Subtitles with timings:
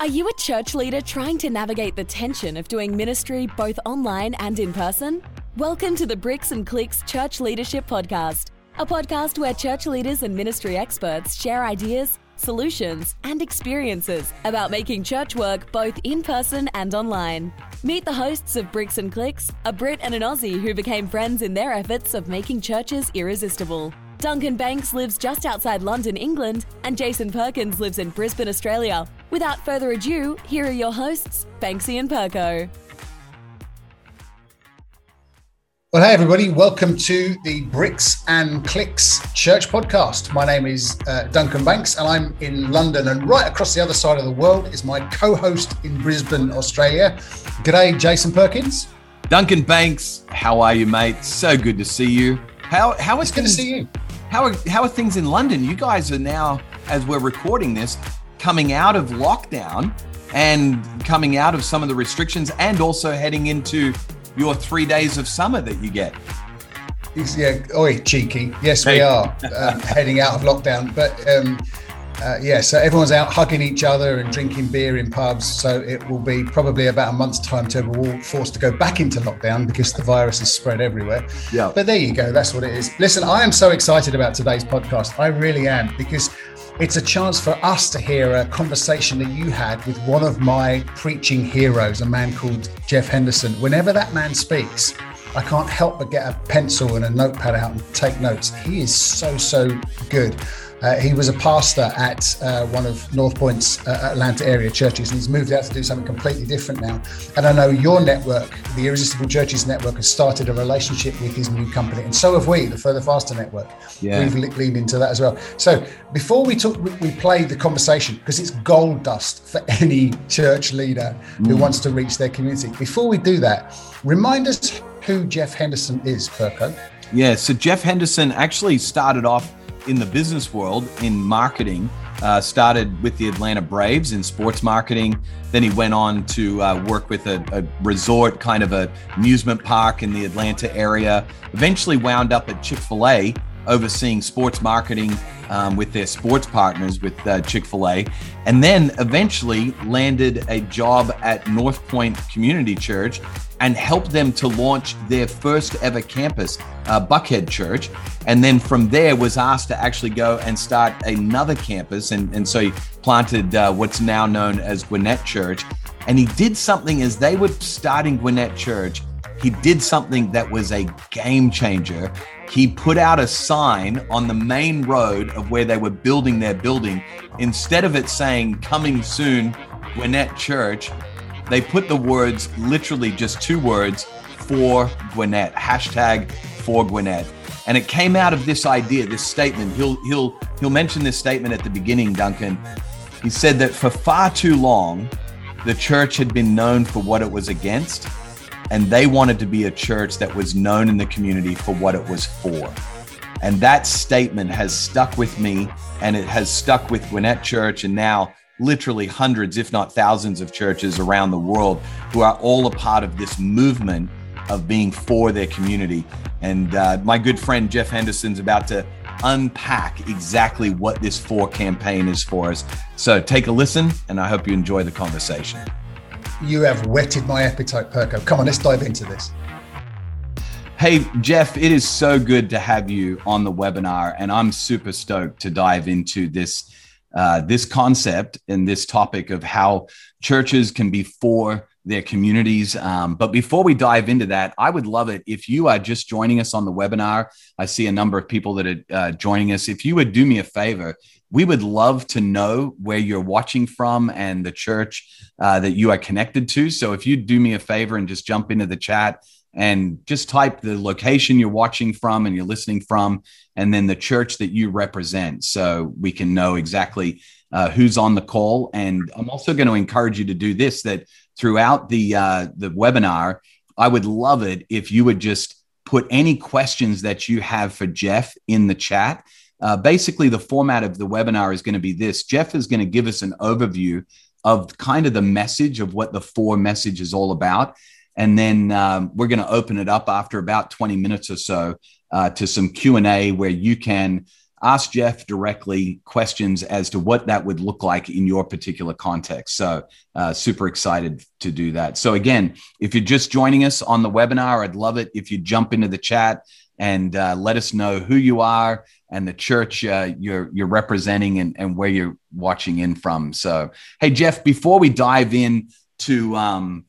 [0.00, 4.32] Are you a church leader trying to navigate the tension of doing ministry both online
[4.38, 5.22] and in person?
[5.58, 8.46] Welcome to the Bricks and Clicks Church Leadership Podcast,
[8.78, 15.04] a podcast where church leaders and ministry experts share ideas, solutions, and experiences about making
[15.04, 17.52] church work both in person and online.
[17.82, 21.42] Meet the hosts of Bricks and Clicks, a Brit and an Aussie who became friends
[21.42, 23.92] in their efforts of making churches irresistible.
[24.20, 29.08] Duncan Banks lives just outside London, England, and Jason Perkins lives in Brisbane, Australia.
[29.30, 32.68] Without further ado, here are your hosts, Banksy and Perko.
[35.94, 40.34] Well, hey, everybody, welcome to the Bricks and Clicks Church Podcast.
[40.34, 43.08] My name is uh, Duncan Banks, and I'm in London.
[43.08, 46.52] And right across the other side of the world is my co host in Brisbane,
[46.52, 47.16] Australia.
[47.64, 48.88] G'day, Jason Perkins.
[49.30, 51.24] Duncan Banks, how are you, mate?
[51.24, 52.38] So good to see you.
[52.58, 53.88] How, how is it's good to see you.
[54.30, 55.64] How are, how are things in London?
[55.64, 57.98] You guys are now, as we're recording this,
[58.38, 59.92] coming out of lockdown
[60.32, 63.92] and coming out of some of the restrictions and also heading into
[64.36, 66.14] your three days of summer that you get.
[67.16, 68.54] Yeah, oi, cheeky.
[68.62, 70.94] Yes, we are um, heading out of lockdown.
[70.94, 71.58] But um,
[72.22, 75.46] uh, yeah, so everyone's out hugging each other and drinking beer in pubs.
[75.46, 78.76] So it will be probably about a month's time till we're all forced to go
[78.76, 81.26] back into lockdown because the virus is spread everywhere.
[81.52, 81.72] Yeah.
[81.74, 82.32] But there you go.
[82.32, 82.90] That's what it is.
[82.98, 85.18] Listen, I am so excited about today's podcast.
[85.18, 86.30] I really am because
[86.78, 90.40] it's a chance for us to hear a conversation that you had with one of
[90.40, 93.52] my preaching heroes, a man called Jeff Henderson.
[93.60, 94.94] Whenever that man speaks,
[95.36, 98.54] I can't help but get a pencil and a notepad out and take notes.
[98.64, 100.34] He is so, so good.
[100.82, 105.10] Uh, he was a pastor at uh, one of North Point's uh, Atlanta area churches,
[105.10, 107.02] and he's moved out to do something completely different now.
[107.36, 111.50] And I know your network, the Irresistible Churches Network, has started a relationship with his
[111.50, 113.68] new company, and so have we, the Further Faster Network.
[114.00, 114.20] Yeah.
[114.20, 115.36] We've leaned into that as well.
[115.58, 120.72] So before we took, we played the conversation because it's gold dust for any church
[120.72, 121.60] leader who mm.
[121.60, 122.68] wants to reach their community.
[122.78, 126.74] Before we do that, remind us who Jeff Henderson is, Perko.
[127.12, 129.52] Yeah, so Jeff Henderson actually started off
[129.86, 131.88] in the business world in marketing.
[132.22, 135.18] Uh, started with the Atlanta Braves in sports marketing.
[135.52, 139.64] Then he went on to uh, work with a, a, resort, kind of a amusement
[139.64, 141.26] park in the Atlanta area.
[141.54, 143.34] Eventually wound up at Chick fil A,
[143.66, 145.16] overseeing sports marketing
[145.48, 148.06] um, with their sports partners with uh, Chick fil A.
[148.44, 153.20] And then eventually landed a job at North Point Community Church
[153.60, 157.90] and helped them to launch their first ever campus, uh, Buckhead Church.
[158.26, 162.10] And then from there was asked to actually go and start another campus.
[162.10, 162.70] And, and so he
[163.02, 165.62] planted uh, what's now known as Gwinnett Church.
[166.06, 169.02] And he did something as they were starting Gwinnett Church.
[169.42, 172.12] He did something that was a game changer.
[172.50, 176.54] He put out a sign on the main road of where they were building their
[176.54, 177.02] building.
[177.38, 179.54] Instead of it saying, coming soon,
[179.94, 180.90] Gwinnett Church,
[181.50, 184.04] they put the words, literally just two words,
[184.38, 187.26] for Gwinnett, hashtag for Gwinnett.
[187.66, 189.74] And it came out of this idea, this statement.
[189.74, 192.58] He'll he'll he'll mention this statement at the beginning, Duncan.
[193.22, 195.08] He said that for far too long,
[195.66, 198.08] the church had been known for what it was against,
[198.70, 201.94] and they wanted to be a church that was known in the community for what
[201.94, 202.72] it was for.
[203.42, 205.68] And that statement has stuck with me,
[206.00, 210.52] and it has stuck with Gwinnett Church, and now literally hundreds, if not thousands, of
[210.52, 211.80] churches around the world
[212.12, 214.10] who are all a part of this movement
[214.48, 216.04] of being for their community.
[216.42, 218.84] And uh, my good friend Jeff Henderson's about to
[219.22, 222.64] unpack exactly what this for campaign is for us.
[222.96, 225.60] So take a listen, and I hope you enjoy the conversation.
[226.42, 228.24] You have whetted my appetite, Perko.
[228.24, 229.30] Come on, let's dive into this.
[230.78, 234.92] Hey, Jeff, it is so good to have you on the webinar, and I'm super
[234.92, 236.70] stoked to dive into this
[237.14, 239.86] uh, this concept and this topic of how
[240.22, 242.76] churches can be for their communities.
[242.76, 246.08] Um, but before we dive into that, I would love it if you are just
[246.08, 247.26] joining us on the webinar.
[247.58, 249.68] I see a number of people that are uh, joining us.
[249.68, 250.94] If you would do me a favor,
[251.30, 255.90] we would love to know where you're watching from and the church uh, that you
[255.90, 256.70] are connected to.
[256.70, 259.24] So if you do me a favor and just jump into the chat
[259.54, 263.22] and just type the location you're watching from and you're listening from,
[263.56, 267.20] and then the church that you represent, so we can know exactly
[267.52, 268.70] uh, who's on the call.
[268.72, 271.06] And I'm also going to encourage you to do this: that
[271.36, 273.38] throughout the uh, the webinar,
[273.76, 277.86] I would love it if you would just put any questions that you have for
[277.86, 279.24] Jeff in the chat.
[279.60, 282.80] Uh, basically, the format of the webinar is going to be this: Jeff is going
[282.80, 284.04] to give us an overview
[284.44, 287.76] of kind of the message of what the for message is all about
[288.20, 291.76] and then um, we're going to open it up after about 20 minutes or so
[292.12, 294.26] uh, to some q&a where you can
[294.62, 299.56] ask Jeff directly questions as to what that would look like in your particular context.
[299.56, 299.84] So,
[300.14, 301.96] uh, super excited to do that.
[301.96, 305.38] So, again, if you're just joining us on the webinar, I'd love it if you
[305.38, 306.44] jump into the chat
[306.78, 311.38] and uh, let us know who you are and the church uh, you're you're representing
[311.38, 313.32] and, and where you're watching in from.
[313.32, 315.70] So, hey Jeff, before we dive in
[316.00, 316.84] to um,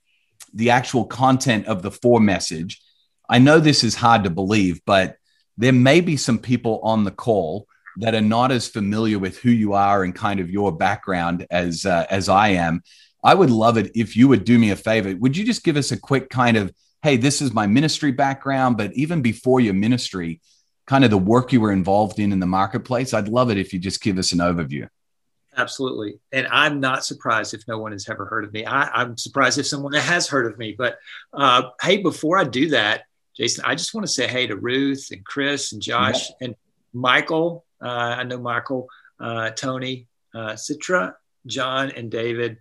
[0.53, 2.81] the actual content of the for message,
[3.29, 5.17] I know this is hard to believe, but
[5.57, 7.67] there may be some people on the call
[7.97, 11.85] that are not as familiar with who you are and kind of your background as
[11.85, 12.83] uh, as I am.
[13.23, 15.15] I would love it if you would do me a favor.
[15.15, 18.77] Would you just give us a quick kind of, hey, this is my ministry background,
[18.77, 20.41] but even before your ministry,
[20.87, 23.13] kind of the work you were involved in in the marketplace?
[23.13, 24.87] I'd love it if you just give us an overview.
[25.57, 26.19] Absolutely.
[26.31, 28.65] And I'm not surprised if no one has ever heard of me.
[28.65, 30.75] I, am surprised if someone has heard of me.
[30.77, 30.97] But
[31.33, 33.03] uh, hey, before I do that,
[33.35, 36.47] Jason, I just want to say hey to Ruth and Chris and Josh yeah.
[36.47, 36.55] and
[36.93, 37.65] Michael.
[37.81, 38.87] Uh, I know Michael,
[39.19, 41.13] uh, Tony, uh, Citra,
[41.45, 42.57] John, and David.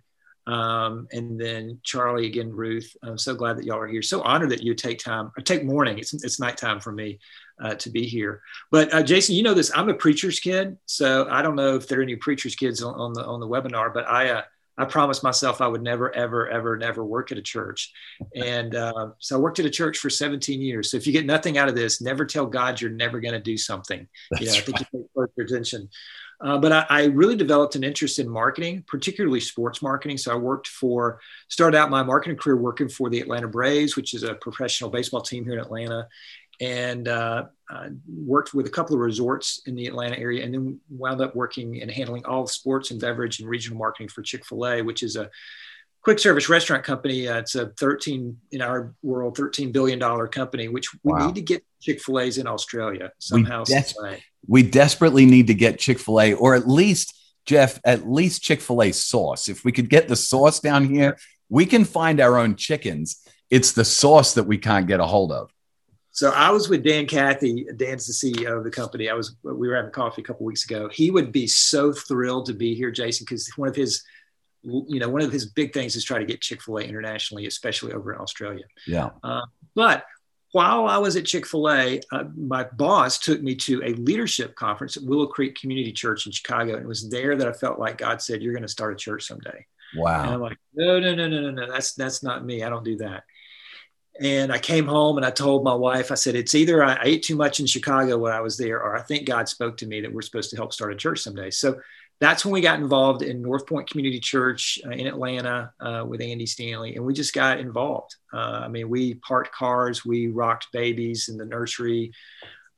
[0.47, 2.95] Um, and then Charlie again, Ruth.
[3.03, 4.01] I'm so glad that y'all are here.
[4.01, 5.99] So honored that you take time or take morning.
[5.99, 7.19] It's it's nighttime for me
[7.61, 8.41] uh, to be here.
[8.71, 9.71] But uh, Jason, you know this.
[9.75, 12.95] I'm a preacher's kid, so I don't know if there are any preacher's kids on,
[12.95, 13.93] on the on the webinar.
[13.93, 14.41] But I uh,
[14.77, 17.91] I promised myself I would never, ever, ever, never work at a church.
[18.35, 20.89] And uh, so I worked at a church for 17 years.
[20.89, 23.39] So if you get nothing out of this, never tell God you're never going to
[23.39, 24.07] do something.
[24.31, 24.87] That's you know, I think right.
[24.93, 25.89] you pay close attention.
[26.43, 30.17] Uh, but I, I, really developed an interest in marketing, particularly sports marketing.
[30.17, 31.19] So I worked for,
[31.49, 35.21] started out my marketing career working for the Atlanta Braves, which is a professional baseball
[35.21, 36.07] team here in Atlanta
[36.61, 40.79] and uh, uh, worked with a couple of resorts in the Atlanta area, and then
[40.89, 44.67] wound up working and handling all sports and beverage and regional marketing for Chick Fil
[44.67, 45.29] A, which is a
[46.03, 47.27] quick service restaurant company.
[47.27, 51.25] Uh, it's a 13 in our world, 13 billion dollar company, which we wow.
[51.25, 53.63] need to get Chick Fil A's in Australia somehow.
[53.67, 57.17] We, des- we desperately need to get Chick Fil A, or at least
[57.47, 59.49] Jeff, at least Chick Fil A sauce.
[59.49, 61.17] If we could get the sauce down here,
[61.49, 63.25] we can find our own chickens.
[63.49, 65.51] It's the sauce that we can't get a hold of.
[66.11, 67.65] So I was with Dan Cathy.
[67.77, 69.09] Dan's the CEO of the company.
[69.09, 70.89] I was we were having coffee a couple weeks ago.
[70.89, 74.03] He would be so thrilled to be here, Jason, because one of his
[74.63, 78.13] you know one of his big things is try to get Chick-fil-A internationally, especially over
[78.13, 78.65] in Australia.
[78.85, 79.11] Yeah.
[79.23, 79.41] Uh,
[79.73, 80.05] but
[80.51, 85.03] while I was at Chick-fil-A, uh, my boss took me to a leadership conference at
[85.03, 88.21] Willow Creek Community Church in Chicago, and it was there that I felt like God
[88.21, 89.65] said, "You're going to start a church someday."
[89.95, 90.23] Wow.
[90.23, 91.71] And I'm like, no, no, no, no, no, no.
[91.71, 92.63] That's that's not me.
[92.63, 93.23] I don't do that.
[94.21, 97.23] And I came home and I told my wife, I said, it's either I ate
[97.23, 99.99] too much in Chicago when I was there, or I think God spoke to me
[100.01, 101.49] that we're supposed to help start a church someday.
[101.49, 101.79] So
[102.19, 106.21] that's when we got involved in North Point Community Church uh, in Atlanta uh, with
[106.21, 106.95] Andy Stanley.
[106.95, 108.15] And we just got involved.
[108.31, 112.11] Uh, I mean, we parked cars, we rocked babies in the nursery.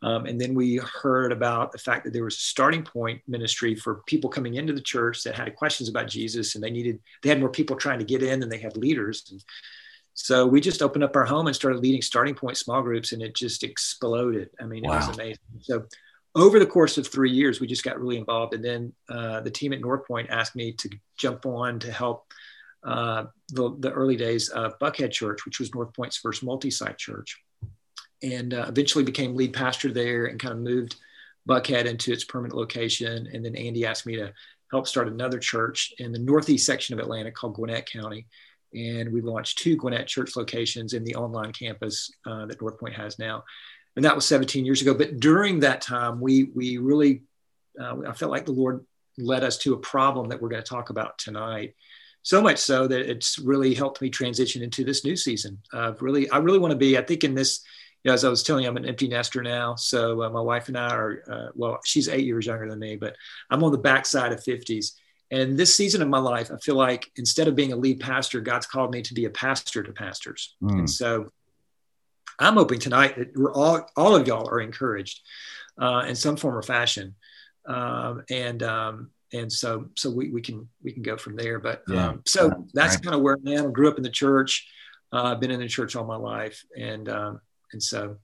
[0.02, 3.76] Um, and then we heard about the fact that there was a starting point ministry
[3.76, 7.28] for people coming into the church that had questions about Jesus and they needed, they
[7.28, 9.26] had more people trying to get in than they had leaders.
[9.30, 9.44] And
[10.14, 13.22] so we just opened up our home and started leading starting point small groups, and
[13.22, 14.50] it just exploded.
[14.60, 14.94] I mean, wow.
[14.94, 15.40] it was amazing.
[15.62, 15.86] So
[16.36, 18.54] over the course of three years, we just got really involved.
[18.54, 22.26] And then uh, the team at North Point asked me to jump on to help
[22.84, 27.42] uh, the, the, early days of Buckhead Church, which was North Point's first multi-site church,
[28.22, 30.96] and uh, eventually became lead pastor there and kind of moved
[31.48, 33.30] Buckhead into its permanent location.
[33.32, 34.34] And then Andy asked me to
[34.70, 38.28] help start another church in the northeast section of Atlanta called Gwinnett County
[38.76, 42.96] and we launched two Gwinnett Church locations in the online campus uh, that North Point
[42.96, 43.44] has now.
[43.96, 44.94] And that was 17 years ago.
[44.94, 47.24] But during that time, we we really
[47.80, 48.86] uh, I felt like the Lord
[49.18, 51.76] led us to a problem that we're going to talk about tonight.
[52.24, 55.60] So much so that it's really helped me transition into this new season.
[55.74, 56.98] Of really, I really want to be.
[56.98, 57.64] I think in this,
[58.04, 59.76] you know, as I was telling you, I'm an empty nester now.
[59.76, 62.96] So uh, my wife and I are, uh, well, she's eight years younger than me,
[62.96, 63.16] but
[63.50, 64.94] I'm on the backside of 50s
[65.34, 68.40] and this season of my life, I feel like instead of being a lead pastor,
[68.40, 70.56] God's called me to be a pastor to pastors.
[70.62, 70.80] Mm.
[70.80, 71.32] And so
[72.38, 75.22] I'm hoping tonight that we're all, all of y'all are encouraged
[75.82, 77.16] uh, in some form or fashion.
[77.66, 81.58] Um, and, um, and so, so we, we can, we can go from there.
[81.60, 82.10] But yeah.
[82.10, 83.04] um, so yeah, that's right.
[83.04, 83.68] kind of where I am.
[83.70, 84.70] I grew up in the church.
[85.12, 86.64] Uh, I've been in the church all my life.
[86.78, 88.18] And, um, and so.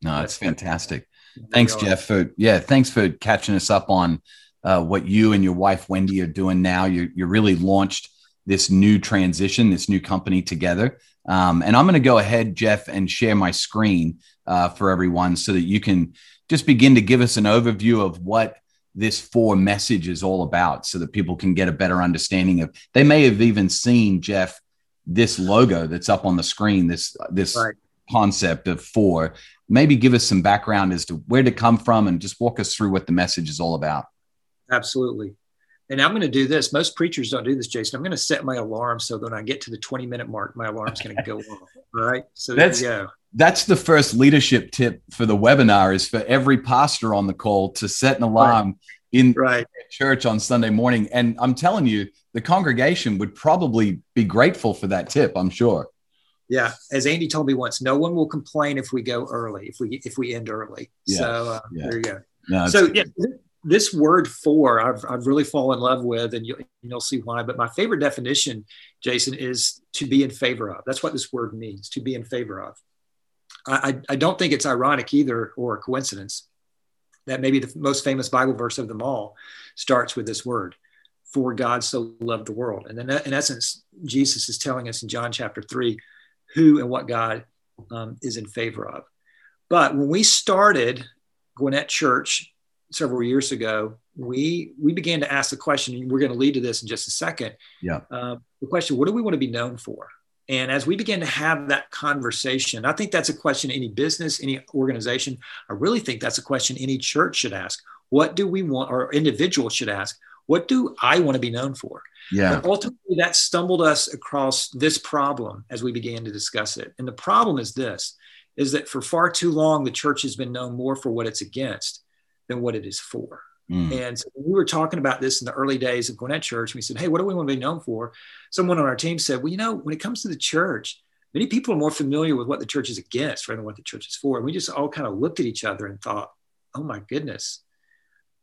[0.00, 1.06] No, it's fantastic.
[1.52, 2.04] Thanks, Jeff.
[2.04, 2.60] For, yeah.
[2.60, 4.22] Thanks for catching us up on,
[4.66, 6.84] uh, what you and your wife Wendy are doing now.
[6.84, 8.10] You you really launched
[8.44, 10.98] this new transition, this new company together.
[11.28, 15.36] Um, and I'm going to go ahead, Jeff, and share my screen uh, for everyone
[15.36, 16.14] so that you can
[16.48, 18.56] just begin to give us an overview of what
[18.94, 22.74] this for message is all about so that people can get a better understanding of
[22.94, 24.58] they may have even seen jeff
[25.06, 27.74] this logo that's up on the screen this this right.
[28.10, 29.34] concept of for,
[29.68, 32.74] maybe give us some background as to where to come from and just walk us
[32.74, 34.06] through what the message is all about.
[34.70, 35.34] Absolutely.
[35.88, 36.72] And I'm going to do this.
[36.72, 37.96] Most preachers don't do this, Jason.
[37.96, 40.28] I'm going to set my alarm so that when I get to the 20 minute
[40.28, 41.68] mark, my alarm's going to go off.
[41.94, 42.24] All right.
[42.34, 42.80] So that's,
[43.34, 47.72] That's the first leadership tip for the webinar is for every pastor on the call
[47.74, 48.76] to set an alarm right.
[49.12, 49.66] in right.
[49.90, 51.08] church on Sunday morning.
[51.12, 55.88] And I'm telling you, the congregation would probably be grateful for that tip, I'm sure.
[56.48, 59.76] Yeah, as Andy told me once, no one will complain if we go early, if
[59.80, 60.90] we if we end early.
[61.04, 61.18] Yeah.
[61.18, 61.82] So uh, yeah.
[61.82, 62.20] there you go.
[62.48, 63.02] No, so yeah,
[63.66, 67.42] this word "for" I've I've really fallen in love with, and you'll you'll see why.
[67.42, 68.64] But my favorite definition,
[69.02, 70.84] Jason, is to be in favor of.
[70.86, 72.76] That's what this word means: to be in favor of.
[73.66, 76.48] I I don't think it's ironic either or a coincidence
[77.26, 79.34] that maybe the most famous Bible verse of them all
[79.74, 80.76] starts with this word
[81.24, 82.86] for God so loved the world.
[82.88, 85.98] And then in essence, Jesus is telling us in John chapter 3
[86.54, 87.44] who and what God
[87.90, 89.04] um, is in favor of.
[89.68, 91.04] But when we started
[91.56, 92.52] Gwinnett Church
[92.90, 96.08] several years ago, we we began to ask the question.
[96.08, 97.54] We're going to lead to this in just a second.
[97.82, 98.00] Yeah.
[98.10, 100.08] Uh, the question: What do we want to be known for?
[100.48, 104.40] And as we began to have that conversation, I think that's a question any business,
[104.40, 105.38] any organization.
[105.68, 107.82] I really think that's a question any church should ask.
[108.10, 110.16] What do we want, or individuals should ask?
[110.46, 112.02] What do I want to be known for?
[112.30, 112.54] Yeah.
[112.54, 116.94] But ultimately, that stumbled us across this problem as we began to discuss it.
[116.98, 118.14] And the problem is this:
[118.56, 121.40] is that for far too long, the church has been known more for what it's
[121.40, 122.04] against
[122.48, 123.42] than what it is for.
[123.70, 123.92] Mm.
[123.92, 126.74] And so we were talking about this in the early days of Gwinnett Church.
[126.74, 128.12] We said, "Hey, what do we want to be known for?"
[128.50, 131.02] Someone on our team said, "Well, you know, when it comes to the church."
[131.34, 133.82] Many people are more familiar with what the church is against rather than what the
[133.82, 134.38] church is for.
[134.38, 136.32] And we just all kind of looked at each other and thought,
[136.74, 137.62] oh my goodness,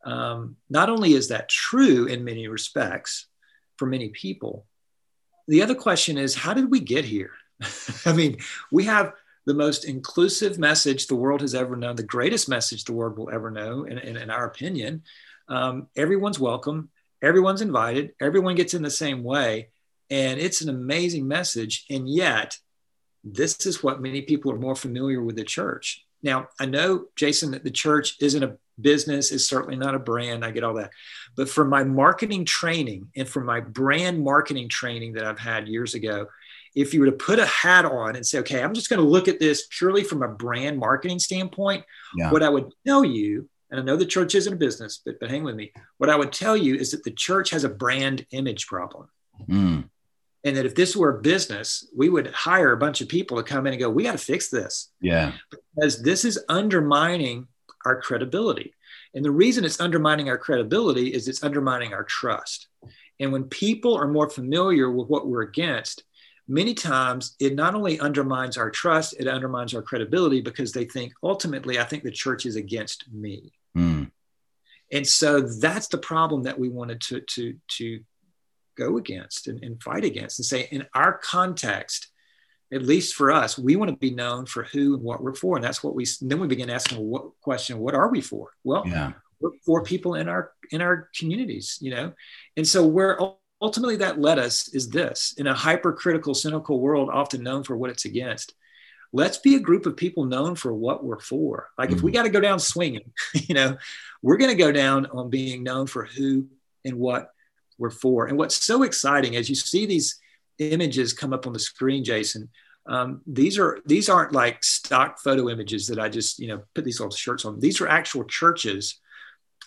[0.04, 3.26] um, not only is that true in many respects
[3.78, 4.66] for many people,
[5.48, 7.32] the other question is how did we get here?
[8.06, 8.38] I mean,
[8.70, 9.12] we have
[9.46, 13.30] the most inclusive message the world has ever known, the greatest message the world will
[13.30, 15.02] ever know, in, in, in our opinion.
[15.48, 16.90] Um, everyone's welcome,
[17.22, 19.68] everyone's invited, everyone gets in the same way.
[20.10, 21.84] And it's an amazing message.
[21.90, 22.58] And yet,
[23.22, 26.04] this is what many people are more familiar with the church.
[26.22, 30.44] Now, I know, Jason, that the church isn't a business is certainly not a brand.
[30.44, 30.90] I get all that.
[31.36, 35.94] But from my marketing training and from my brand marketing training that I've had years
[35.94, 36.26] ago,
[36.74, 39.08] if you were to put a hat on and say, okay, I'm just going to
[39.08, 41.84] look at this purely from a brand marketing standpoint,
[42.16, 42.30] yeah.
[42.30, 45.30] what I would tell you, and I know the church isn't a business, but, but
[45.30, 48.26] hang with me, what I would tell you is that the church has a brand
[48.30, 49.08] image problem.
[49.48, 49.88] Mm.
[50.44, 53.42] And that if this were a business, we would hire a bunch of people to
[53.42, 54.92] come in and go, we got to fix this.
[55.00, 55.32] Yeah.
[55.74, 57.46] Because this is undermining
[57.86, 58.74] our credibility.
[59.14, 62.68] And the reason it's undermining our credibility is it's undermining our trust.
[63.20, 66.04] And when people are more familiar with what we're against,
[66.46, 71.12] many times it not only undermines our trust, it undermines our credibility because they think
[71.22, 73.52] ultimately, I think the church is against me.
[73.76, 74.10] Mm.
[74.92, 78.00] And so that's the problem that we wanted to, to, to
[78.76, 82.08] go against and, and fight against and say, in our context,
[82.72, 85.56] at least for us, we want to be known for who and what we're for.
[85.56, 88.50] And that's what we, then we begin asking what question, what are we for?
[88.64, 89.12] Well, yeah.
[89.40, 92.12] we're for people in our, in our communities, you know?
[92.56, 93.18] And so where
[93.64, 97.88] ultimately that led us is this, in a hypercritical, cynical world, often known for what
[97.88, 98.54] it's against,
[99.10, 101.70] let's be a group of people known for what we're for.
[101.78, 101.96] Like mm-hmm.
[101.96, 102.14] if we mm.
[102.14, 103.78] got to go down swinging, you know,
[104.20, 106.46] we're going to go down on being known for who
[106.84, 107.30] and what
[107.78, 108.26] we're for.
[108.26, 110.20] And what's so exciting as you see these
[110.58, 112.50] images come up on the screen, Jason,
[112.86, 116.84] um, these are these aren't like stock photo images that I just you know put
[116.84, 117.58] these little shirts on.
[117.58, 119.00] These are actual churches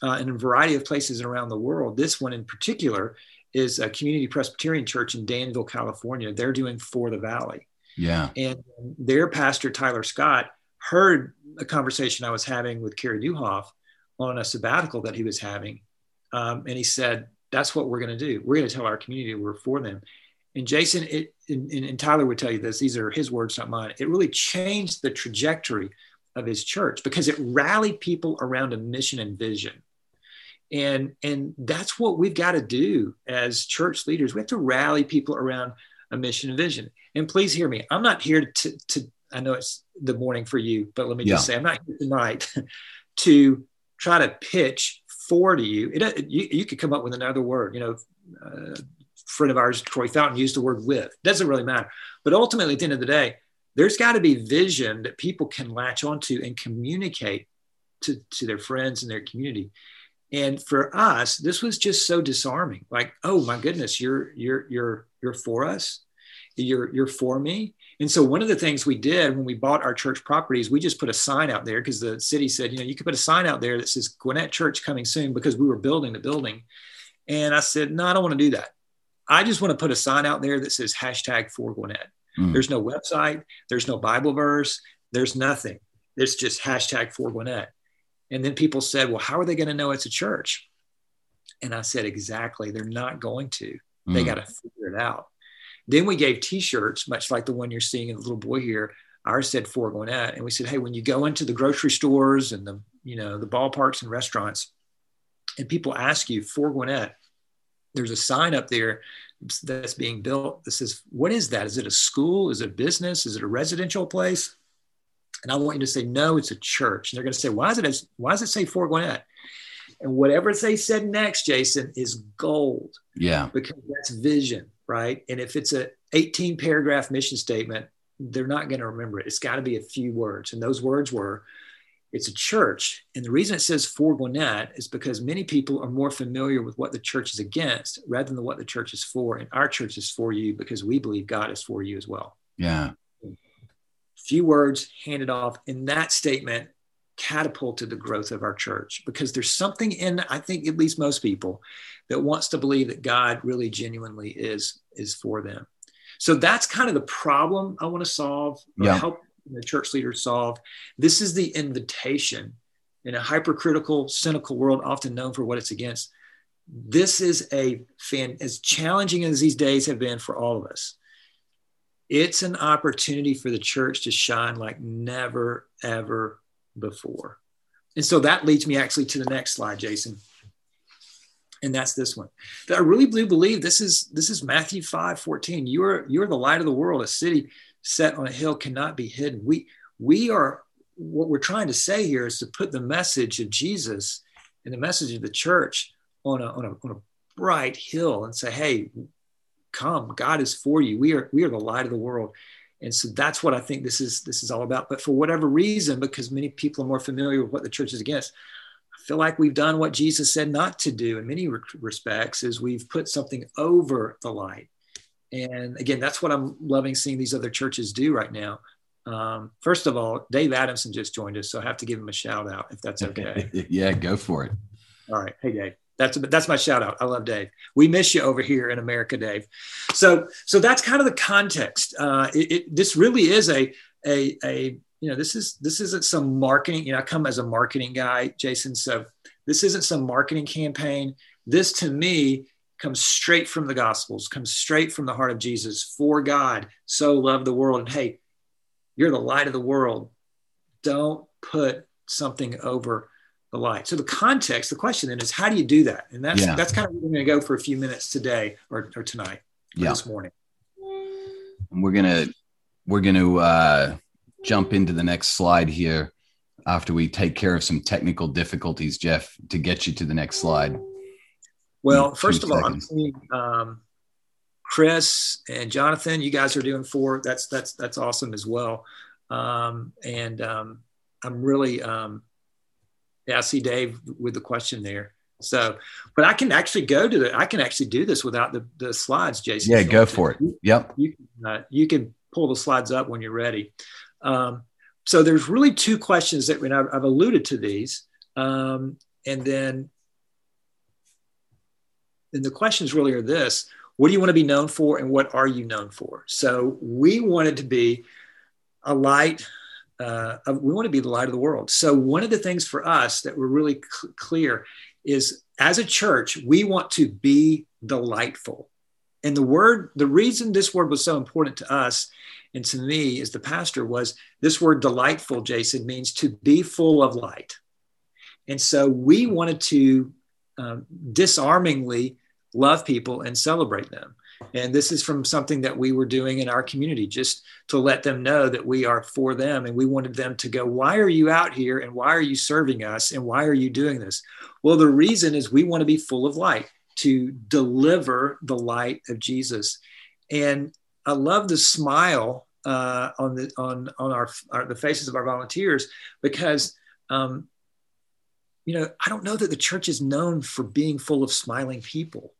[0.04, 1.98] uh, in a variety of places around the world.
[1.98, 3.16] This one in particular
[3.58, 6.34] is a Community Presbyterian Church in Danville, California.
[6.34, 7.68] They're doing for the Valley.
[7.98, 8.64] Yeah, and
[8.98, 10.48] their pastor Tyler Scott
[10.78, 13.66] heard a conversation I was having with Carey Nieuwhof
[14.20, 15.82] on a sabbatical that he was having,
[16.32, 18.42] um, and he said, "That's what we're going to do.
[18.46, 20.02] We're going to tell our community we're for them."
[20.56, 23.70] And Jason, it, and, and Tyler would tell you this, these are his words, not
[23.70, 23.94] mine.
[24.00, 25.92] It really changed the trajectory
[26.36, 29.84] of his church because it rallied people around a mission and vision.
[30.72, 34.34] And, and that's what we've got to do as church leaders.
[34.34, 35.74] We have to rally people around
[36.12, 36.90] a mission and vision.
[37.16, 37.86] And please hear me.
[37.90, 41.26] I'm not here to, to I know it's the morning for you, but let me
[41.26, 41.54] just yeah.
[41.54, 42.52] say, I'm not here tonight
[43.18, 43.66] to
[43.98, 45.92] try to pitch for to you.
[45.94, 46.48] It, you.
[46.52, 47.96] You could come up with another word, you know,
[48.46, 48.76] uh,
[49.26, 51.12] friend of ours, Troy Fountain, used the word with.
[51.24, 51.90] Doesn't really matter.
[52.24, 53.36] But ultimately, at the end of the day,
[53.76, 57.48] there's got to be vision that people can latch onto and communicate
[58.02, 59.72] to, to their friends and their community.
[60.32, 62.86] And for us, this was just so disarming.
[62.90, 66.02] Like, oh my goodness, you're you're you're you're for us.
[66.56, 67.76] you're you're for me.
[68.00, 70.80] And so one of the things we did when we bought our church properties we
[70.80, 73.16] just put a sign out there because the city said you know you could put
[73.16, 76.20] a sign out there that says gwinnett church coming soon because we were building the
[76.20, 76.64] building.
[77.28, 78.70] And i said no i don't want to do that.
[79.30, 82.10] I just want to put a sign out there that says hashtag for gwinnett.
[82.38, 82.52] Mm.
[82.52, 83.44] there's no website.
[83.70, 84.82] There's no bible verse.
[85.14, 85.80] There's nothing.
[86.18, 87.70] It's just hashtag for gwinnett
[88.32, 90.70] and then people said well how are they going to know it's a church
[91.62, 94.26] and i said exactly they're not going to they mm.
[94.26, 95.28] got to figure it out
[95.88, 98.94] then we gave T-shirts, much like the one you're seeing in the little boy here.
[99.26, 102.52] Ours said "For Gwinnett," and we said, "Hey, when you go into the grocery stores
[102.52, 104.74] and the you know the ballparks and restaurants,
[105.58, 107.16] and people ask you for Gwinnett,
[107.94, 109.02] there's a sign up there
[109.64, 111.66] that's being built that says, "What is that?
[111.66, 112.50] Is it a school?
[112.50, 113.26] Is it a business?
[113.26, 114.56] Is it a residential place?"
[115.48, 117.50] And I want you to say, "No, it's a church." And they're going to say,
[117.50, 118.08] "Why is it?
[118.18, 119.26] Why does it say for Gwinnett?"
[120.00, 122.94] And whatever they said next, Jason, is gold.
[123.16, 123.50] Yeah.
[123.52, 125.24] Because that's vision right?
[125.30, 127.86] And if it's a 18 paragraph mission statement,
[128.20, 129.28] they're not going to remember it.
[129.28, 130.54] It's got to be a few words.
[130.54, 131.44] And those words were,
[132.14, 133.06] it's a church.
[133.14, 136.78] And the reason it says for Gwinnett is because many people are more familiar with
[136.78, 139.38] what the church is against rather than what the church is for.
[139.38, 142.38] And our church is for you because we believe God is for you as well.
[142.58, 142.92] Yeah.
[144.28, 145.58] Few words handed off.
[145.68, 146.70] in that statement
[147.18, 151.20] catapulted the growth of our church because there's something in i think at least most
[151.20, 151.60] people
[152.10, 155.66] that wants to believe that god really genuinely is is for them
[156.20, 158.96] so that's kind of the problem i want to solve yeah.
[158.96, 159.20] help
[159.50, 160.60] the church leaders solve
[161.00, 162.54] this is the invitation
[163.04, 166.12] in a hypercritical cynical world often known for what it's against
[166.68, 170.98] this is a fan as challenging as these days have been for all of us
[172.10, 176.40] it's an opportunity for the church to shine like never ever
[176.78, 177.38] before.
[177.96, 180.18] And so that leads me actually to the next slide, Jason.
[181.64, 182.30] And that's this one.
[182.68, 185.66] That I really do believe this is this is Matthew 5 14.
[185.66, 187.02] You are you're the light of the world.
[187.02, 187.50] A city
[187.82, 189.42] set on a hill cannot be hidden.
[189.44, 189.68] We
[190.00, 190.64] we are
[190.96, 194.22] what we're trying to say here is to put the message of Jesus
[194.66, 198.36] and the message of the church on a, on a, on a bright hill and
[198.36, 198.90] say, hey,
[199.72, 201.00] come, God is for you.
[201.00, 202.36] We are we are the light of the world
[202.82, 204.90] and so that's what I think this is this is all about.
[204.90, 208.02] But for whatever reason, because many people are more familiar with what the church is
[208.02, 208.34] against,
[208.94, 212.44] I feel like we've done what Jesus said not to do in many respects.
[212.44, 214.70] Is we've put something over the light,
[215.32, 218.60] and again, that's what I'm loving seeing these other churches do right now.
[219.08, 222.10] Um, first of all, Dave Adamson just joined us, so I have to give him
[222.10, 223.50] a shout out if that's okay.
[223.70, 224.52] yeah, go for it.
[225.10, 226.98] All right, hey Dave that's that's my shout out.
[227.02, 227.50] I love Dave.
[227.76, 229.48] We miss you over here in America, Dave.
[229.94, 231.96] So so that's kind of the context.
[231.98, 233.74] Uh, it, it, this really is a
[234.06, 236.86] a a you know this is this isn't some marketing.
[236.86, 238.76] You know, I come as a marketing guy, Jason.
[238.76, 239.06] So
[239.46, 241.16] this isn't some marketing campaign.
[241.48, 242.46] This to me
[242.78, 245.96] comes straight from the Gospels, comes straight from the heart of Jesus.
[245.98, 248.20] For God so loved the world, and hey,
[248.96, 250.12] you're the light of the world.
[250.84, 253.10] Don't put something over
[253.52, 253.88] the light.
[253.88, 256.08] So the context, the question then is how do you do that?
[256.12, 256.56] And that's yeah.
[256.56, 259.04] that's kind of where we're going to go for a few minutes today or, or
[259.04, 259.42] tonight
[259.78, 259.90] or yeah.
[259.90, 260.32] this morning.
[261.72, 262.28] And we're gonna
[262.86, 263.98] we're gonna uh,
[264.44, 266.14] jump into the next slide here
[266.66, 270.38] after we take care of some technical difficulties, Jeff, to get you to the next
[270.38, 270.80] slide.
[271.84, 273.82] Well, first of all, I'm seeing um,
[274.64, 276.22] Chris and Jonathan.
[276.22, 277.22] You guys are doing for.
[277.24, 278.86] That's that's that's awesome as well.
[279.30, 280.80] Um, and um,
[281.24, 282.24] I'm really um,
[283.28, 285.14] yeah, I see Dave with the question there.
[285.42, 285.78] So,
[286.16, 288.94] but I can actually go to the, I can actually do this without the, the
[288.94, 289.74] slides, Jason.
[289.74, 290.40] Yeah, go for it.
[290.64, 290.94] Yep.
[290.96, 291.14] You,
[291.46, 293.72] uh, you can pull the slides up when you're ready.
[294.22, 294.64] Um,
[295.06, 298.04] so there's really two questions that I've, I've alluded to these.
[298.36, 299.90] Um, and then,
[302.34, 304.98] and the questions really are this, what do you want to be known for?
[304.98, 306.24] And what are you known for?
[306.28, 308.06] So we wanted to be
[308.84, 309.48] a light
[310.00, 311.70] uh, we want to be the light of the world.
[311.70, 314.66] So one of the things for us that we're really cl- clear
[315.04, 318.70] is as a church, we want to be delightful.
[319.24, 322.10] And the word, the reason this word was so important to us
[322.54, 327.02] and to me as the pastor was this word delightful, Jason, means to be full
[327.02, 327.58] of light.
[328.48, 330.14] And so we wanted to
[330.58, 332.18] um, disarmingly
[332.54, 334.16] love people and celebrate them.
[334.54, 338.04] And this is from something that we were doing in our community, just to let
[338.04, 339.66] them know that we are for them.
[339.66, 341.80] And we wanted them to go, Why are you out here?
[341.80, 343.12] And why are you serving us?
[343.12, 344.22] And why are you doing this?
[344.64, 349.02] Well, the reason is we want to be full of light, to deliver the light
[349.08, 349.80] of Jesus.
[350.32, 350.74] And
[351.06, 355.24] I love the smile uh, on the on on our, our, the faces of our
[355.24, 355.88] volunteers
[356.22, 356.76] because
[357.10, 357.48] um,
[358.66, 361.82] you know I don't know that the church is known for being full of smiling
[361.82, 362.34] people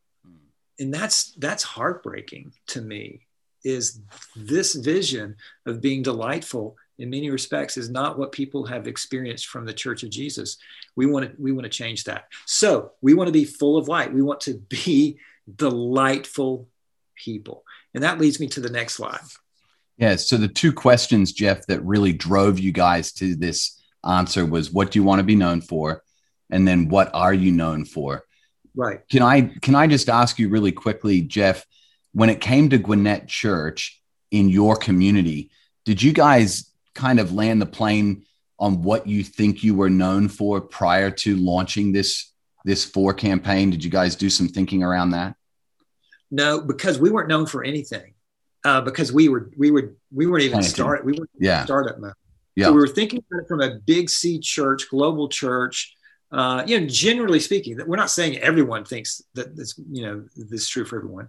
[0.78, 3.26] and that's that's heartbreaking to me
[3.64, 4.00] is
[4.36, 5.36] this vision
[5.66, 10.02] of being delightful in many respects is not what people have experienced from the church
[10.02, 10.58] of jesus.
[10.96, 12.26] We want to we want to change that.
[12.46, 14.12] So we want to be full of light.
[14.12, 15.18] We want to be
[15.54, 16.68] delightful
[17.16, 17.64] people.
[17.94, 19.20] And that leads me to the next slide.
[19.96, 24.72] Yeah so the two questions jeff that really drove you guys to this answer was
[24.72, 26.02] what do you want to be known for?
[26.50, 28.24] And then what are you known for
[28.78, 29.00] right.
[29.10, 31.66] Can i can i just ask you really quickly jeff
[32.12, 35.50] when it came to gwinnett church in your community
[35.84, 38.24] did you guys kind of land the plane
[38.58, 42.32] on what you think you were known for prior to launching this
[42.64, 43.70] this for campaign?
[43.70, 45.36] Did you guys do some thinking around that?
[46.30, 48.14] No because we weren't known for anything
[48.64, 51.64] uh, because we were we were we weren't even started we were yeah.
[51.64, 52.12] startup mode.
[52.56, 52.66] Yeah.
[52.66, 55.94] So we were thinking from a big c church global church
[56.32, 60.62] uh, you know generally speaking we're not saying everyone thinks that this you know this
[60.62, 61.28] is true for everyone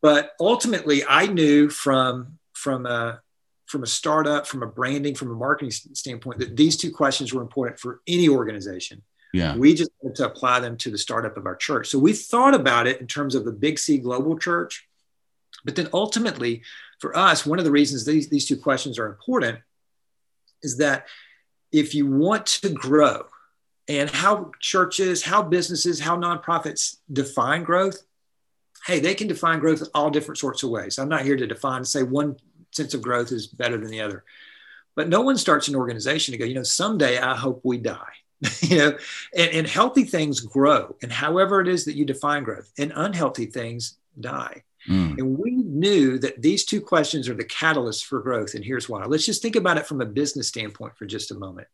[0.00, 3.20] but ultimately i knew from from a
[3.72, 7.40] from a startup, from a branding, from a marketing standpoint, that these two questions were
[7.40, 9.02] important for any organization.
[9.32, 9.56] Yeah.
[9.56, 11.88] We just wanted to apply them to the startup of our church.
[11.88, 14.86] So we thought about it in terms of the big C global church.
[15.64, 16.62] But then ultimately,
[17.00, 19.60] for us, one of the reasons these, these two questions are important
[20.62, 21.06] is that
[21.72, 23.24] if you want to grow
[23.98, 28.02] and how churches, how businesses, how nonprofits define growth,
[28.86, 30.98] hey, they can define growth all different sorts of ways.
[30.98, 32.36] I'm not here to define, say one
[32.70, 34.24] sense of growth is better than the other.
[34.94, 38.12] But no one starts an organization to go, you know, someday I hope we die.
[38.60, 38.98] you know,
[39.36, 40.96] and, and healthy things grow.
[41.02, 44.64] And however it is that you define growth, and unhealthy things die.
[44.88, 45.18] Mm.
[45.18, 48.54] And we knew that these two questions are the catalyst for growth.
[48.54, 49.04] And here's why.
[49.04, 51.68] Let's just think about it from a business standpoint for just a moment.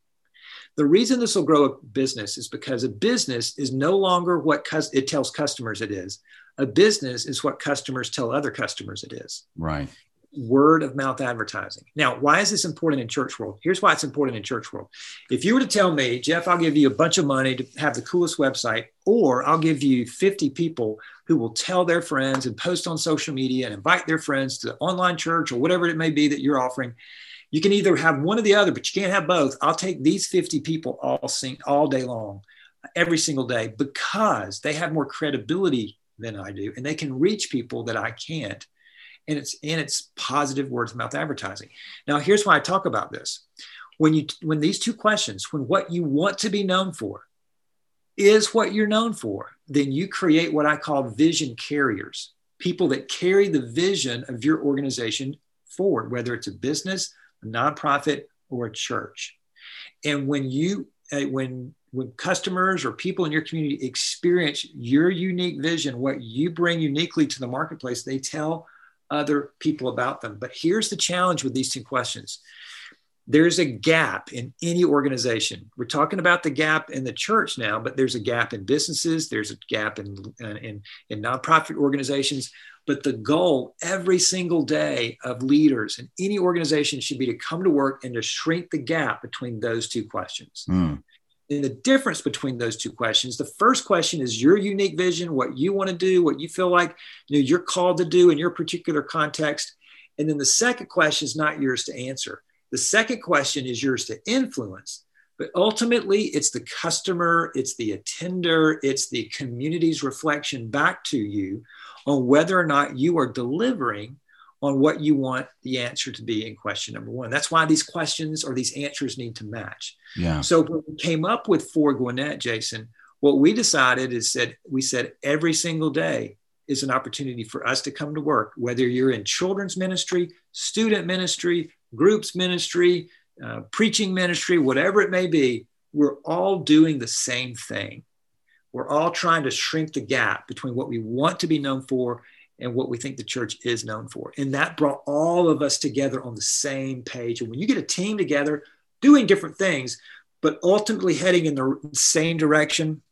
[0.78, 4.64] The reason this will grow a business is because a business is no longer what
[4.64, 6.20] cus- it tells customers it is.
[6.56, 9.42] A business is what customers tell other customers it is.
[9.56, 9.88] Right
[10.36, 11.84] word of mouth advertising.
[11.96, 13.58] Now, why is this important in church world?
[13.62, 14.88] Here's why it's important in church world.
[15.30, 17.66] If you were to tell me, Jeff, I'll give you a bunch of money to
[17.78, 22.46] have the coolest website, or I'll give you 50 people who will tell their friends
[22.46, 25.86] and post on social media and invite their friends to the online church or whatever
[25.86, 26.94] it may be that you're offering.
[27.50, 29.56] You can either have one or the other, but you can't have both.
[29.62, 32.42] I'll take these 50 people all sing all day long,
[32.94, 37.50] every single day, because they have more credibility than I do, and they can reach
[37.50, 38.66] people that I can't
[39.28, 41.68] and it's and it's positive word of mouth advertising.
[42.08, 43.46] Now, here's why I talk about this.
[43.98, 47.24] When you when these two questions, when what you want to be known for
[48.16, 53.08] is what you're known for, then you create what I call vision carriers, people that
[53.08, 58.72] carry the vision of your organization forward, whether it's a business, a nonprofit, or a
[58.72, 59.36] church.
[60.04, 65.60] And when you uh, when when customers or people in your community experience your unique
[65.60, 68.66] vision, what you bring uniquely to the marketplace, they tell
[69.10, 70.36] other people about them.
[70.38, 72.40] But here's the challenge with these two questions
[73.30, 75.70] there's a gap in any organization.
[75.76, 79.28] We're talking about the gap in the church now, but there's a gap in businesses,
[79.28, 82.50] there's a gap in, in, in nonprofit organizations.
[82.88, 87.62] But the goal every single day of leaders in any organization should be to come
[87.62, 90.64] to work and to shrink the gap between those two questions.
[90.68, 91.02] Mm
[91.50, 95.56] and the difference between those two questions the first question is your unique vision what
[95.56, 96.96] you want to do what you feel like
[97.28, 99.74] you know, you're called to do in your particular context.
[100.18, 102.42] And then the second question is not yours to answer.
[102.72, 105.04] The second question is yours to influence
[105.38, 111.62] but ultimately it's the customer it's the attender it's the community's reflection back to you
[112.08, 114.16] on whether or not you are delivering
[114.60, 117.30] on what you want the answer to be in question number one.
[117.30, 119.96] That's why these questions or these answers need to match.
[120.16, 120.40] Yeah.
[120.40, 122.88] So when we came up with for Gwinnett, Jason,
[123.20, 127.82] what we decided is that we said every single day is an opportunity for us
[127.82, 133.10] to come to work, whether you're in children's ministry, student ministry, groups ministry,
[133.44, 138.02] uh, preaching ministry, whatever it may be, we're all doing the same thing.
[138.72, 142.22] We're all trying to shrink the gap between what we want to be known for
[142.60, 144.32] and what we think the church is known for.
[144.36, 147.40] And that brought all of us together on the same page.
[147.40, 148.64] And when you get a team together
[149.00, 150.00] doing different things,
[150.42, 153.02] but ultimately heading in the same direction,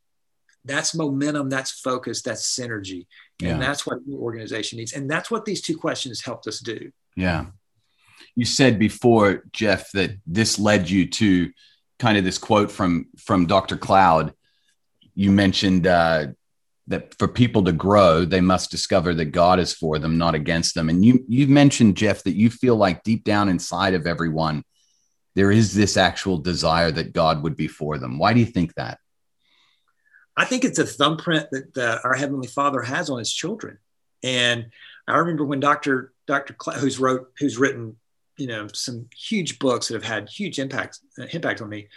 [0.65, 3.07] that's momentum, that's focus, that's synergy.
[3.41, 3.59] And Yeah.
[3.59, 4.93] that's what your organization needs.
[4.93, 6.91] And that's what these two questions helped us do.
[7.15, 7.47] Yeah.
[8.35, 11.53] You said before, Jeff, that this led you to
[11.99, 13.77] kind of this quote from from Dr.
[13.77, 14.35] Cloud.
[15.17, 16.29] You mentioned uh,
[16.87, 20.75] that for people to grow, they must discover that God is for them, not against
[20.75, 20.89] them.
[20.89, 24.63] And you you mentioned, Jeff, that you feel like deep down inside of everyone,
[25.35, 28.19] there is this actual desire that God would be for them.
[28.19, 28.99] Why do you think that?
[30.37, 33.79] I think it's a thumbprint that uh, our Heavenly Father has on His children.
[34.23, 34.67] And
[35.09, 36.13] I remember when Dr.
[36.27, 36.55] Dr.
[36.61, 37.97] Cl- who's wrote who's written
[38.37, 41.89] you know some huge books that have had huge impact uh, impact on me.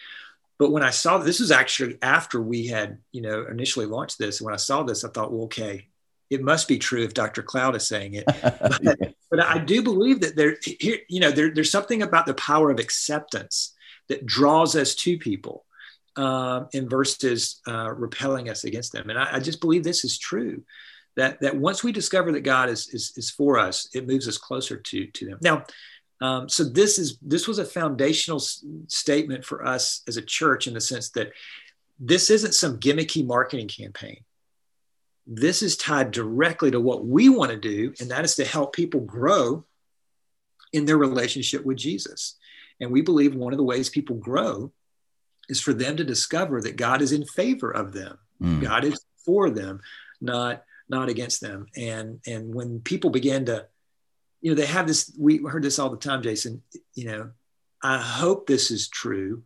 [0.60, 4.42] But when I saw this was actually after we had you know initially launched this.
[4.42, 5.88] When I saw this, I thought, well, okay,
[6.30, 7.42] it must be true if Dr.
[7.42, 8.26] Cloud is saying it.
[8.42, 9.10] But, yeah.
[9.32, 12.70] but I do believe that there, here, you know, there, there's something about the power
[12.70, 13.74] of acceptance
[14.08, 15.66] that draws us to people
[16.16, 19.10] um, in versus uh, repelling us against them.
[19.10, 20.64] And I, I, just believe this is true.
[21.16, 24.38] That, that once we discover that God is, is, is for us, it moves us
[24.38, 25.38] closer to, to them.
[25.42, 25.66] Now,
[26.22, 30.68] um, so this is this was a foundational s- statement for us as a church
[30.68, 31.32] in the sense that
[32.00, 34.24] this isn't some gimmicky marketing campaign.
[35.26, 38.74] This is tied directly to what we want to do, and that is to help
[38.74, 39.66] people grow
[40.74, 42.36] in their relationship with Jesus.
[42.80, 44.72] And we believe one of the ways people grow
[45.50, 48.18] is for them to discover that God is in favor of them.
[48.42, 48.62] Mm.
[48.62, 49.82] God is for them,
[50.22, 51.68] not not against them.
[51.76, 53.68] And and when people begin to,
[54.42, 55.14] you know, they have this.
[55.18, 56.62] We heard this all the time, Jason.
[56.96, 57.32] You know,
[57.84, 59.44] I hope this is true.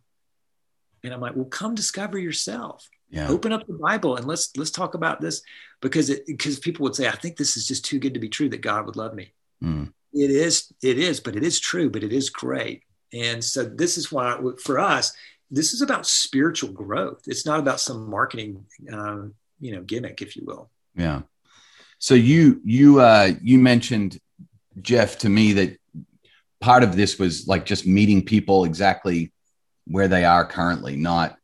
[1.02, 2.88] And I'm like, well, come discover yourself.
[3.10, 3.28] Yeah.
[3.28, 5.42] Open up the Bible and let's let's talk about this
[5.80, 8.28] because it because people would say, I think this is just too good to be
[8.28, 9.32] true that God would love me.
[9.62, 9.92] Mm.
[10.12, 12.84] It is, it is, but it is true, but it is great.
[13.12, 15.12] And so this is why for us,
[15.50, 17.22] this is about spiritual growth.
[17.26, 20.70] It's not about some marketing, um, you know, gimmick, if you will.
[20.96, 21.22] Yeah.
[21.98, 24.18] So you you uh, you mentioned
[24.80, 25.78] Jeff to me that
[26.60, 29.32] part of this was like just meeting people exactly
[29.86, 31.36] where they are currently, not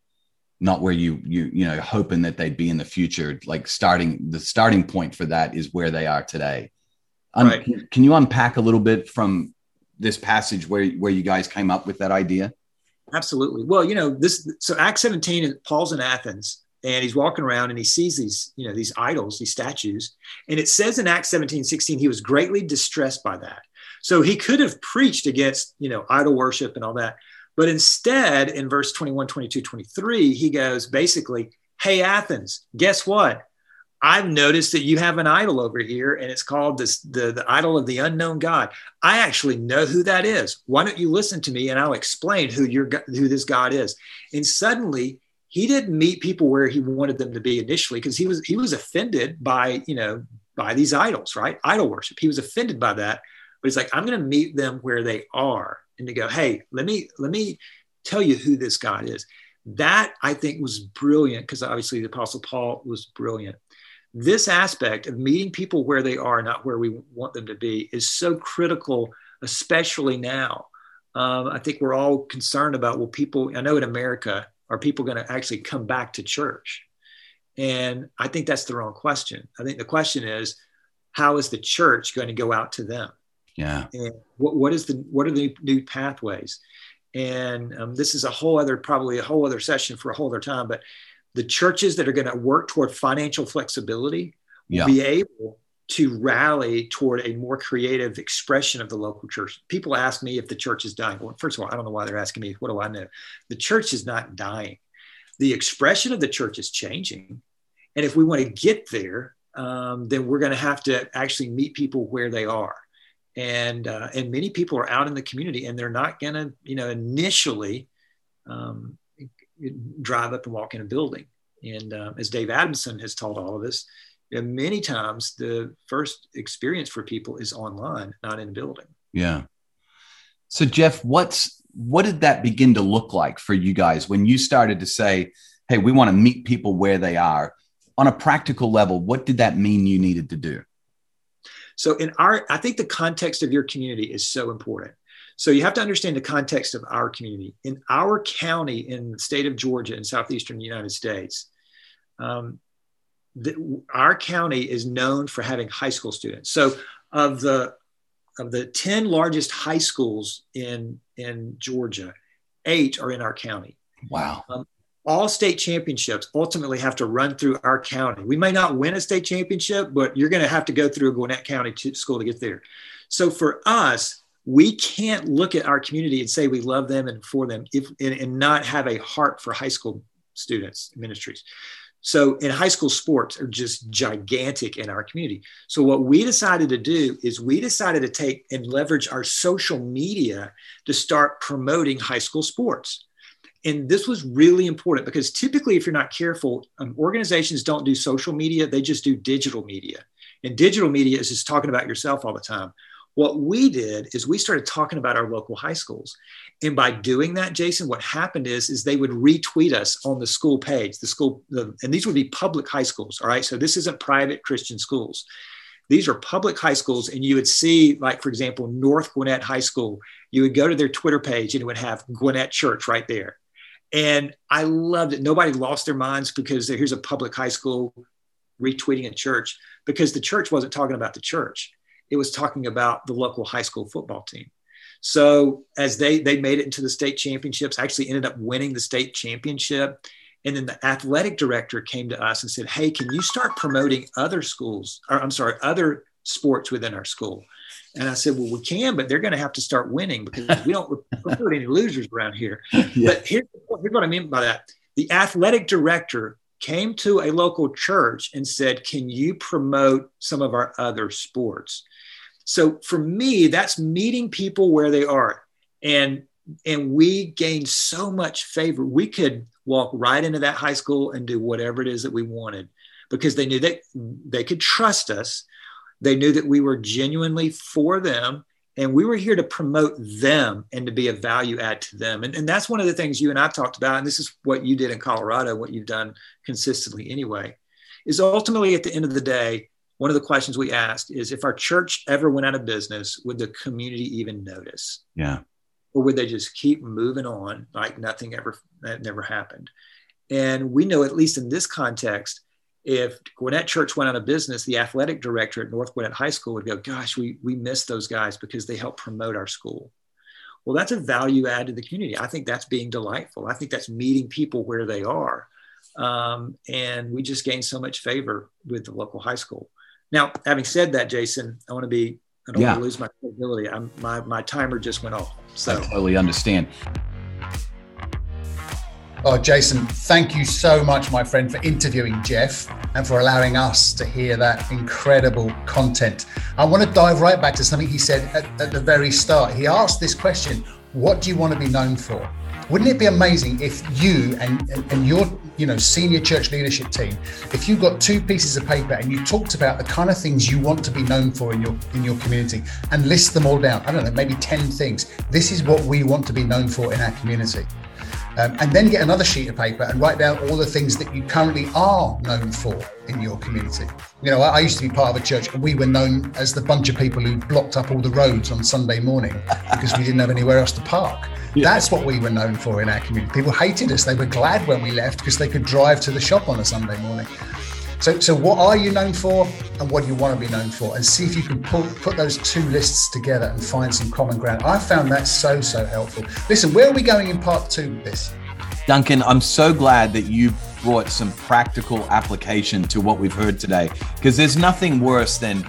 [0.61, 3.39] not where you you you know hoping that they'd be in the future.
[3.47, 6.71] Like starting the starting point for that is where they are today.
[7.35, 7.65] Um, right.
[7.65, 9.55] Can, can you unpack a little bit from
[9.99, 12.53] this passage where where you guys came up with that idea?
[13.13, 13.65] Absolutely.
[13.65, 17.79] Well, you know, this so Acts 17, Paul's in Athens and he's walking around and
[17.79, 20.17] he sees these, you know, these idols, these statues.
[20.49, 23.63] And it says in Acts 17, 16, he was greatly distressed by that.
[24.03, 27.17] So he could have preached against, you know, idol worship and all that.
[27.57, 33.43] But instead, in verse 21, 22, 23, he goes basically, Hey, Athens, guess what?
[34.03, 37.45] I've noticed that you have an idol over here, and it's called this, the, the
[37.47, 38.71] idol of the unknown God.
[39.03, 40.63] I actually know who that is.
[40.67, 43.97] Why don't you listen to me and I'll explain who your who this God is?
[44.33, 45.19] And suddenly
[45.51, 48.57] he didn't meet people where he wanted them to be initially because he was he
[48.57, 50.25] was offended by you know
[50.57, 51.59] by these idols, right?
[51.63, 52.19] Idol worship.
[52.19, 53.21] He was offended by that,
[53.61, 56.63] but he's like, I'm going to meet them where they are, and to go, hey,
[56.73, 57.59] let me let me
[58.05, 59.27] tell you who this God is.
[59.67, 63.57] That I think was brilliant because obviously the Apostle Paul was brilliant
[64.15, 67.89] this aspect of meeting people where they are, not where we want them to be,
[67.93, 69.11] is so critical,
[69.43, 70.67] especially now.
[71.15, 73.57] Um, I think we're all concerned about well, people.
[73.57, 76.87] I know in America, are people going to actually come back to church?
[77.59, 79.49] And I think that's the wrong question.
[79.59, 80.57] I think the question is,
[81.13, 83.11] how is the church going to go out to them?
[83.57, 83.89] Yeah.
[83.93, 86.61] And what, what is the what are the new pathways?
[87.15, 90.29] And um, this is a whole other probably a whole other session for a whole
[90.29, 90.69] other time.
[90.69, 90.83] But
[91.35, 94.35] the churches that are going to work toward financial flexibility
[94.71, 95.59] will be able
[95.91, 99.61] to rally toward a more creative expression of the local church.
[99.69, 101.19] People ask me if the church is dying.
[101.21, 102.57] Well, first of all, I don't know why they're asking me.
[102.61, 103.07] What do I know?
[103.49, 104.79] The church is not dying.
[105.39, 107.43] The expression of the church is changing.
[107.97, 111.51] And if we want to get there, um, then we're going to have to actually
[111.51, 112.77] meet people where they are.
[113.37, 116.53] And uh, and many people are out in the community, and they're not going to,
[116.63, 117.89] you know, initially
[118.47, 118.99] um,
[120.03, 121.27] drive up and walk in a building.
[121.63, 123.87] And uh, as Dave Adamson has taught all of us,
[124.39, 128.87] know, many times the first experience for people is online, not in a building.
[129.13, 129.43] Yeah.
[130.49, 134.39] So Jeff, what's what did that begin to look like for you guys when you
[134.39, 135.33] started to say,
[135.69, 137.55] "Hey, we want to meet people where they are"?
[137.97, 140.63] On a practical level, what did that mean you needed to do?
[141.77, 144.95] So in our I think the context of your community is so important.
[145.37, 147.55] So you have to understand the context of our community.
[147.65, 151.47] In our county in the state of Georgia in southeastern United States,
[152.19, 152.61] um,
[153.37, 156.51] the, our county is known for having high school students.
[156.51, 156.75] So
[157.13, 157.75] of the
[158.39, 162.15] of the 10 largest high schools in in Georgia,
[162.65, 163.77] eight are in our county.
[164.09, 164.45] Wow.
[164.49, 164.67] Um,
[165.05, 168.23] all state championships ultimately have to run through our county.
[168.23, 171.11] We may not win a state championship, but you're going to have to go through
[171.11, 172.63] a Gwinnett County school to get there.
[173.09, 177.25] So for us, we can't look at our community and say we love them and
[177.25, 180.03] for them if and, and not have a heart for high school
[180.35, 181.45] students ministries
[182.01, 185.43] so in high school sports are just gigantic in our community.
[185.69, 189.79] So what we decided to do is we decided to take and leverage our social
[189.79, 190.53] media
[190.87, 193.07] to start promoting high school sports.
[193.65, 197.95] And this was really important because typically if you're not careful um, organizations don't do
[197.95, 198.67] social media.
[198.67, 200.03] They just do digital media.
[200.43, 202.73] And digital media is just talking about yourself all the time
[203.15, 206.17] What we did is we started talking about our local high schools.
[206.63, 210.27] And by doing that, Jason, what happened is, is they would retweet us on the
[210.27, 213.21] school page, the school, the, and these would be public high schools.
[213.21, 213.45] All right.
[213.45, 215.27] So this isn't private Christian schools.
[215.89, 217.09] These are public high schools.
[217.09, 219.99] And you would see, like, for example, North Gwinnett High School,
[220.31, 223.37] you would go to their Twitter page and it would have Gwinnett Church right there.
[223.93, 225.23] And I loved it.
[225.23, 227.93] Nobody lost their minds because here's a public high school
[228.63, 231.73] retweeting a church because the church wasn't talking about the church.
[232.11, 234.51] It was talking about the local high school football team.
[235.01, 238.81] So as they they made it into the state championships, actually ended up winning the
[238.81, 240.07] state championship.
[240.45, 244.07] And then the athletic director came to us and said, Hey, can you start promoting
[244.17, 247.45] other schools, or I'm sorry, other sports within our school?
[247.95, 250.49] And I said, Well, we can, but they're going to have to start winning because
[250.67, 252.61] we don't recruit any losers around here.
[252.73, 252.89] Yeah.
[253.07, 257.71] But here's, here's what I mean by that the athletic director came to a local
[257.71, 261.85] church and said, Can you promote some of our other sports?
[262.51, 265.45] So for me, that's meeting people where they are.
[265.85, 266.25] And
[266.67, 268.85] and we gained so much favor.
[268.85, 272.23] We could walk right into that high school and do whatever it is that we
[272.23, 272.69] wanted
[273.09, 275.45] because they knew that they could trust us.
[276.01, 278.45] They knew that we were genuinely for them
[278.77, 282.25] and we were here to promote them and to be a value add to them.
[282.25, 283.99] And, and that's one of the things you and I talked about.
[283.99, 287.55] And this is what you did in Colorado, what you've done consistently anyway,
[288.07, 289.70] is ultimately at the end of the day,
[290.01, 293.21] one of the questions we asked is if our church ever went out of business,
[293.27, 295.05] would the community even notice?
[295.15, 295.41] Yeah.
[295.93, 299.69] Or would they just keep moving on like nothing ever that never happened?
[300.31, 302.41] And we know, at least in this context,
[302.83, 306.55] if Gwinnett Church went out of business, the athletic director at North Gwinnett High School
[306.55, 309.91] would go, Gosh, we, we miss those guys because they help promote our school.
[310.65, 312.17] Well, that's a value add to the community.
[312.19, 313.49] I think that's being delightful.
[313.49, 315.47] I think that's meeting people where they are.
[315.97, 319.69] Um, and we just gained so much favor with the local high school.
[320.13, 322.19] Now, having said that, Jason, I want to be,
[322.49, 322.69] I don't yeah.
[322.71, 323.69] want to lose my credibility.
[323.69, 325.37] I'm, my, my timer just went off.
[325.55, 326.67] So I totally understand.
[329.25, 333.93] Oh, Jason, thank you so much, my friend, for interviewing Jeff and for allowing us
[333.93, 336.27] to hear that incredible content.
[336.57, 339.55] I want to dive right back to something he said at, at the very start.
[339.55, 342.29] He asked this question What do you want to be known for?
[342.71, 345.27] Wouldn't it be amazing if you and, and, and your
[345.61, 347.17] you know senior church leadership team,
[347.53, 350.51] if you've got two pieces of paper and you talked about the kind of things
[350.51, 353.59] you want to be known for in your in your community and list them all
[353.59, 353.83] down?
[353.87, 355.15] I don't know, maybe 10 things.
[355.31, 357.67] This is what we want to be known for in our community.
[358.39, 361.15] Um, and then get another sheet of paper and write down all the things that
[361.15, 363.85] you currently are known for in your community.
[364.23, 366.33] You know, I, I, used to be part of a church and we were known
[366.37, 369.35] as the bunch of people who blocked up all the roads on Sunday morning
[369.73, 371.29] because we didn't have anywhere else to park.
[371.55, 371.73] Yeah.
[371.73, 373.33] That's what we were known for in our community.
[373.33, 374.05] People hated us.
[374.05, 376.65] They were glad when we left because they could drive to the shop on a
[376.65, 377.27] Sunday morning.
[378.01, 379.47] So, so what are you known for
[379.79, 380.97] and what do you want to be known for?
[380.97, 384.39] And see if you can pull, put those two lists together and find some common
[384.39, 384.63] ground.
[384.63, 386.25] I found that so, so helpful.
[386.49, 388.33] Listen, where are we going in part two of this?
[388.87, 393.91] Duncan, I'm so glad that you brought some practical application to what we've heard today
[394.17, 395.67] because there's nothing worse than